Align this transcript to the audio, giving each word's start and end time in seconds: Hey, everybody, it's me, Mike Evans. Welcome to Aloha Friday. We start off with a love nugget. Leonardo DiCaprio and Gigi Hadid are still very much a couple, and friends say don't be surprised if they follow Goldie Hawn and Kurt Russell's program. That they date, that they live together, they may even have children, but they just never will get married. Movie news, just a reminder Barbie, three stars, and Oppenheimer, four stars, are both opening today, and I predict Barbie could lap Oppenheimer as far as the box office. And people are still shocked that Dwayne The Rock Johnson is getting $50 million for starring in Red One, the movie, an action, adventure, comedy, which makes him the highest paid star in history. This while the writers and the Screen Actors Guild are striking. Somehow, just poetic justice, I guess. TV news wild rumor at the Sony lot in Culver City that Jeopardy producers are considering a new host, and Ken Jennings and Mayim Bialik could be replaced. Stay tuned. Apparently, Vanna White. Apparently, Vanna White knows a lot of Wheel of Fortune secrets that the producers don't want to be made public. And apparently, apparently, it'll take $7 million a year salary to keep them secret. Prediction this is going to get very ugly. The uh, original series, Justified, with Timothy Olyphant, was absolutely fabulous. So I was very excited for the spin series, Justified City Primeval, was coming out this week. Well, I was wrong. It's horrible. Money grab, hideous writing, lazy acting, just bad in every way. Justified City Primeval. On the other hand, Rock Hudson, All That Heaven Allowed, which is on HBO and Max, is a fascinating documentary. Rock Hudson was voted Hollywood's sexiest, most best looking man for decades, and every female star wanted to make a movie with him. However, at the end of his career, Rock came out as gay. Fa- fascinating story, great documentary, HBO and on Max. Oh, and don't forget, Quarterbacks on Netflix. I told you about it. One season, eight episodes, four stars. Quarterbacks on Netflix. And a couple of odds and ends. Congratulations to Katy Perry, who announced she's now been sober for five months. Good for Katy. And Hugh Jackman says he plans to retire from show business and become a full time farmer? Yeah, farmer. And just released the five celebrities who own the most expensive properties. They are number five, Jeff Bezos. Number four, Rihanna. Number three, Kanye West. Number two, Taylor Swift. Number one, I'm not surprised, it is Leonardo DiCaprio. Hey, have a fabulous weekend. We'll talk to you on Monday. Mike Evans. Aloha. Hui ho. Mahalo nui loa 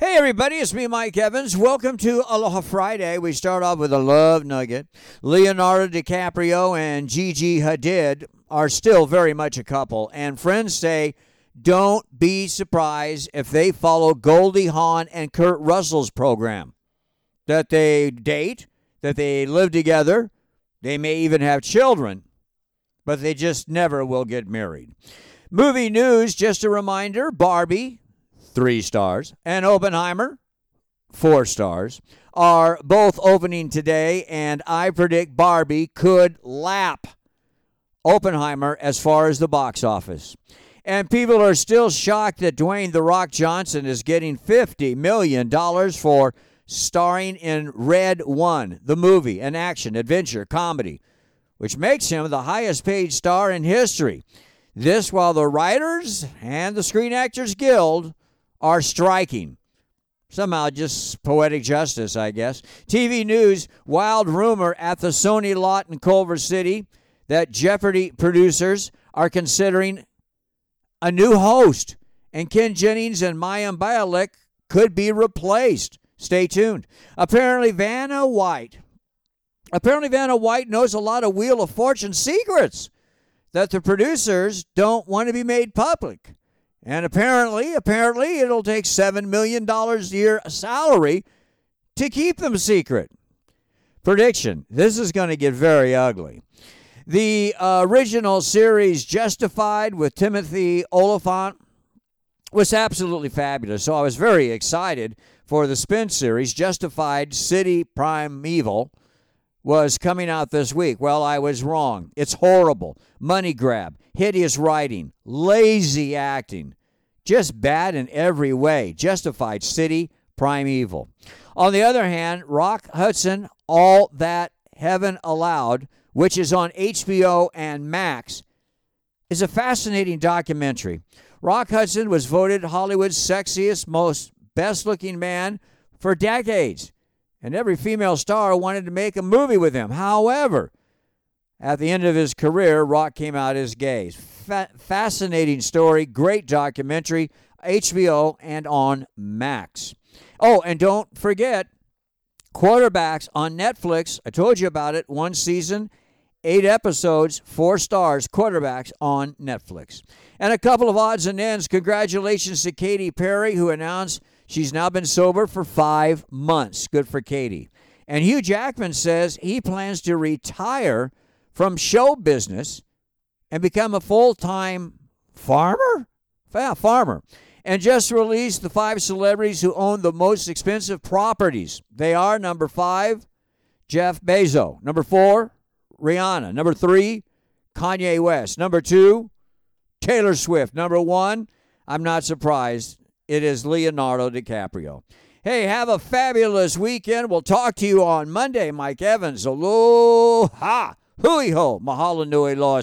Hey, 0.00 0.16
everybody, 0.16 0.54
it's 0.54 0.72
me, 0.72 0.86
Mike 0.86 1.16
Evans. 1.16 1.56
Welcome 1.56 1.96
to 1.96 2.22
Aloha 2.28 2.60
Friday. 2.60 3.18
We 3.18 3.32
start 3.32 3.64
off 3.64 3.80
with 3.80 3.92
a 3.92 3.98
love 3.98 4.44
nugget. 4.44 4.86
Leonardo 5.22 5.88
DiCaprio 5.88 6.78
and 6.78 7.08
Gigi 7.08 7.58
Hadid 7.62 8.26
are 8.48 8.68
still 8.68 9.06
very 9.06 9.34
much 9.34 9.58
a 9.58 9.64
couple, 9.64 10.08
and 10.14 10.38
friends 10.38 10.76
say 10.76 11.16
don't 11.60 12.06
be 12.16 12.46
surprised 12.46 13.28
if 13.34 13.50
they 13.50 13.72
follow 13.72 14.14
Goldie 14.14 14.66
Hawn 14.66 15.08
and 15.08 15.32
Kurt 15.32 15.58
Russell's 15.58 16.10
program. 16.10 16.74
That 17.48 17.68
they 17.68 18.12
date, 18.12 18.68
that 19.00 19.16
they 19.16 19.46
live 19.46 19.72
together, 19.72 20.30
they 20.80 20.96
may 20.96 21.16
even 21.16 21.40
have 21.40 21.60
children, 21.60 22.22
but 23.04 23.20
they 23.20 23.34
just 23.34 23.68
never 23.68 24.06
will 24.06 24.24
get 24.24 24.46
married. 24.46 24.94
Movie 25.50 25.90
news, 25.90 26.36
just 26.36 26.62
a 26.62 26.70
reminder 26.70 27.32
Barbie, 27.32 27.98
three 28.58 28.82
stars, 28.82 29.34
and 29.44 29.64
Oppenheimer, 29.64 30.36
four 31.12 31.44
stars, 31.44 32.00
are 32.34 32.80
both 32.82 33.16
opening 33.22 33.68
today, 33.70 34.24
and 34.24 34.62
I 34.66 34.90
predict 34.90 35.36
Barbie 35.36 35.86
could 35.86 36.38
lap 36.42 37.06
Oppenheimer 38.04 38.76
as 38.80 38.98
far 38.98 39.28
as 39.28 39.38
the 39.38 39.46
box 39.46 39.84
office. 39.84 40.34
And 40.84 41.08
people 41.08 41.40
are 41.40 41.54
still 41.54 41.88
shocked 41.88 42.40
that 42.40 42.56
Dwayne 42.56 42.90
The 42.90 43.00
Rock 43.00 43.30
Johnson 43.30 43.86
is 43.86 44.02
getting 44.02 44.36
$50 44.36 44.96
million 44.96 45.48
for 45.92 46.34
starring 46.66 47.36
in 47.36 47.70
Red 47.70 48.22
One, 48.22 48.80
the 48.82 48.96
movie, 48.96 49.40
an 49.40 49.54
action, 49.54 49.94
adventure, 49.94 50.44
comedy, 50.44 51.00
which 51.58 51.76
makes 51.76 52.08
him 52.08 52.28
the 52.28 52.42
highest 52.42 52.84
paid 52.84 53.12
star 53.12 53.52
in 53.52 53.62
history. 53.62 54.24
This 54.74 55.12
while 55.12 55.32
the 55.32 55.46
writers 55.46 56.26
and 56.42 56.74
the 56.74 56.82
Screen 56.82 57.12
Actors 57.12 57.54
Guild 57.54 58.14
are 58.60 58.82
striking. 58.82 59.56
Somehow, 60.30 60.68
just 60.70 61.22
poetic 61.22 61.62
justice, 61.62 62.14
I 62.14 62.32
guess. 62.32 62.62
TV 62.86 63.24
news 63.24 63.66
wild 63.86 64.28
rumor 64.28 64.74
at 64.78 64.98
the 65.00 65.08
Sony 65.08 65.56
lot 65.56 65.86
in 65.88 65.98
Culver 65.98 66.36
City 66.36 66.86
that 67.28 67.50
Jeopardy 67.50 68.10
producers 68.10 68.90
are 69.14 69.30
considering 69.30 70.04
a 71.00 71.10
new 71.10 71.36
host, 71.36 71.96
and 72.32 72.50
Ken 72.50 72.74
Jennings 72.74 73.22
and 73.22 73.38
Mayim 73.38 73.78
Bialik 73.78 74.30
could 74.68 74.94
be 74.94 75.12
replaced. 75.12 75.98
Stay 76.16 76.46
tuned. 76.46 76.86
Apparently, 77.16 77.70
Vanna 77.70 78.26
White. 78.26 78.78
Apparently, 79.72 80.08
Vanna 80.08 80.36
White 80.36 80.68
knows 80.68 80.92
a 80.92 80.98
lot 80.98 81.24
of 81.24 81.34
Wheel 81.34 81.62
of 81.62 81.70
Fortune 81.70 82.12
secrets 82.12 82.90
that 83.52 83.70
the 83.70 83.80
producers 83.80 84.64
don't 84.74 85.06
want 85.06 85.28
to 85.28 85.32
be 85.32 85.44
made 85.44 85.74
public. 85.74 86.34
And 86.82 87.04
apparently, 87.04 87.74
apparently, 87.74 88.38
it'll 88.38 88.62
take 88.62 88.84
$7 88.84 89.24
million 89.26 89.68
a 89.68 89.96
year 89.98 90.40
salary 90.48 91.24
to 91.96 92.08
keep 92.08 92.38
them 92.38 92.56
secret. 92.56 93.10
Prediction 94.02 94.64
this 94.70 94.98
is 94.98 95.12
going 95.12 95.28
to 95.28 95.36
get 95.36 95.52
very 95.52 95.94
ugly. 95.94 96.42
The 97.06 97.54
uh, 97.58 97.84
original 97.88 98.42
series, 98.42 99.04
Justified, 99.04 99.94
with 99.94 100.14
Timothy 100.14 100.84
Olyphant, 100.92 101.56
was 102.52 102.72
absolutely 102.72 103.28
fabulous. 103.28 103.84
So 103.84 103.94
I 103.94 104.02
was 104.02 104.16
very 104.16 104.50
excited 104.50 105.16
for 105.44 105.66
the 105.66 105.76
spin 105.76 106.10
series, 106.10 106.52
Justified 106.52 107.34
City 107.34 107.82
Primeval, 107.82 108.90
was 109.68 109.98
coming 109.98 110.30
out 110.30 110.50
this 110.50 110.74
week. 110.74 110.98
Well, 110.98 111.22
I 111.22 111.38
was 111.38 111.62
wrong. 111.62 112.10
It's 112.16 112.32
horrible. 112.32 112.96
Money 113.20 113.52
grab, 113.52 113.98
hideous 114.14 114.56
writing, 114.56 115.12
lazy 115.26 116.16
acting, 116.16 116.74
just 117.22 117.60
bad 117.60 117.94
in 117.94 118.08
every 118.08 118.54
way. 118.54 118.94
Justified 118.94 119.62
City 119.62 120.10
Primeval. 120.36 121.10
On 121.54 121.74
the 121.74 121.82
other 121.82 122.04
hand, 122.04 122.44
Rock 122.46 122.88
Hudson, 122.94 123.46
All 123.66 124.10
That 124.14 124.52
Heaven 124.74 125.18
Allowed, 125.22 125.86
which 126.14 126.38
is 126.38 126.50
on 126.50 126.70
HBO 126.70 127.50
and 127.52 127.90
Max, 127.90 128.42
is 129.28 129.42
a 129.42 129.48
fascinating 129.48 130.18
documentary. 130.18 131.02
Rock 131.42 131.68
Hudson 131.68 132.08
was 132.08 132.24
voted 132.24 132.64
Hollywood's 132.64 133.18
sexiest, 133.18 133.86
most 133.86 134.32
best 134.54 134.86
looking 134.86 135.18
man 135.18 135.60
for 136.00 136.14
decades, 136.14 136.90
and 137.42 137.54
every 137.54 137.76
female 137.76 138.16
star 138.16 138.56
wanted 138.56 138.84
to 138.84 138.90
make 138.90 139.16
a 139.16 139.22
movie 139.22 139.56
with 139.56 139.74
him. 139.74 139.90
However, 139.90 140.72
at 141.60 141.78
the 141.78 141.90
end 141.90 142.04
of 142.04 142.14
his 142.14 142.34
career, 142.34 142.82
Rock 142.82 143.14
came 143.14 143.34
out 143.34 143.56
as 143.56 143.74
gay. 143.74 144.10
Fa- 144.10 144.70
fascinating 144.76 145.60
story, 145.60 146.06
great 146.06 146.46
documentary, 146.46 147.30
HBO 147.64 148.36
and 148.40 148.66
on 148.66 149.06
Max. 149.16 149.94
Oh, 150.40 150.62
and 150.64 150.78
don't 150.78 151.18
forget, 151.18 151.66
Quarterbacks 152.54 153.28
on 153.34 153.56
Netflix. 153.56 154.18
I 154.24 154.30
told 154.30 154.58
you 154.58 154.66
about 154.66 154.94
it. 154.94 155.08
One 155.08 155.34
season, 155.34 155.90
eight 156.42 156.64
episodes, 156.64 157.40
four 157.44 157.78
stars. 157.78 158.26
Quarterbacks 158.26 158.90
on 159.00 159.34
Netflix. 159.34 160.02
And 160.40 160.52
a 160.52 160.58
couple 160.58 160.88
of 160.88 160.96
odds 160.96 161.26
and 161.26 161.40
ends. 161.40 161.68
Congratulations 161.68 162.62
to 162.62 162.72
Katy 162.72 163.10
Perry, 163.10 163.54
who 163.54 163.70
announced 163.70 164.22
she's 164.48 164.72
now 164.72 164.90
been 164.90 165.06
sober 165.06 165.46
for 165.46 165.62
five 165.62 166.24
months. 166.30 166.88
Good 166.88 167.06
for 167.06 167.20
Katy. 167.20 167.68
And 168.08 168.24
Hugh 168.24 168.42
Jackman 168.42 168.94
says 168.94 169.38
he 169.40 169.60
plans 169.60 170.00
to 170.02 170.16
retire 170.16 171.12
from 171.52 171.76
show 171.76 172.16
business 172.16 172.82
and 173.50 173.62
become 173.62 173.94
a 173.94 174.00
full 174.00 174.34
time 174.34 174.94
farmer? 175.34 176.08
Yeah, 176.54 176.74
farmer. 176.74 177.22
And 177.64 177.82
just 177.82 178.10
released 178.10 178.62
the 178.62 178.70
five 178.70 179.02
celebrities 179.02 179.60
who 179.60 179.74
own 179.74 180.00
the 180.00 180.12
most 180.12 180.48
expensive 180.48 181.02
properties. 181.02 181.82
They 181.94 182.14
are 182.14 182.38
number 182.38 182.66
five, 182.66 183.26
Jeff 183.88 184.20
Bezos. 184.20 184.82
Number 184.82 185.02
four, 185.02 185.54
Rihanna. 186.00 186.54
Number 186.54 186.72
three, 186.72 187.24
Kanye 187.74 188.20
West. 188.20 188.58
Number 188.58 188.80
two, 188.80 189.30
Taylor 190.00 190.34
Swift. 190.34 190.74
Number 190.74 191.00
one, 191.00 191.48
I'm 191.86 192.02
not 192.02 192.24
surprised, 192.24 192.97
it 193.28 193.42
is 193.42 193.66
Leonardo 193.66 194.30
DiCaprio. 194.30 195.02
Hey, 195.44 195.64
have 195.64 195.88
a 195.88 195.98
fabulous 195.98 196.76
weekend. 196.76 197.30
We'll 197.30 197.42
talk 197.42 197.76
to 197.76 197.86
you 197.86 198.04
on 198.04 198.30
Monday. 198.30 198.70
Mike 198.70 199.00
Evans. 199.00 199.46
Aloha. 199.46 200.94
Hui 201.20 201.50
ho. 201.50 201.78
Mahalo 201.78 202.26
nui 202.26 202.54
loa 202.54 202.82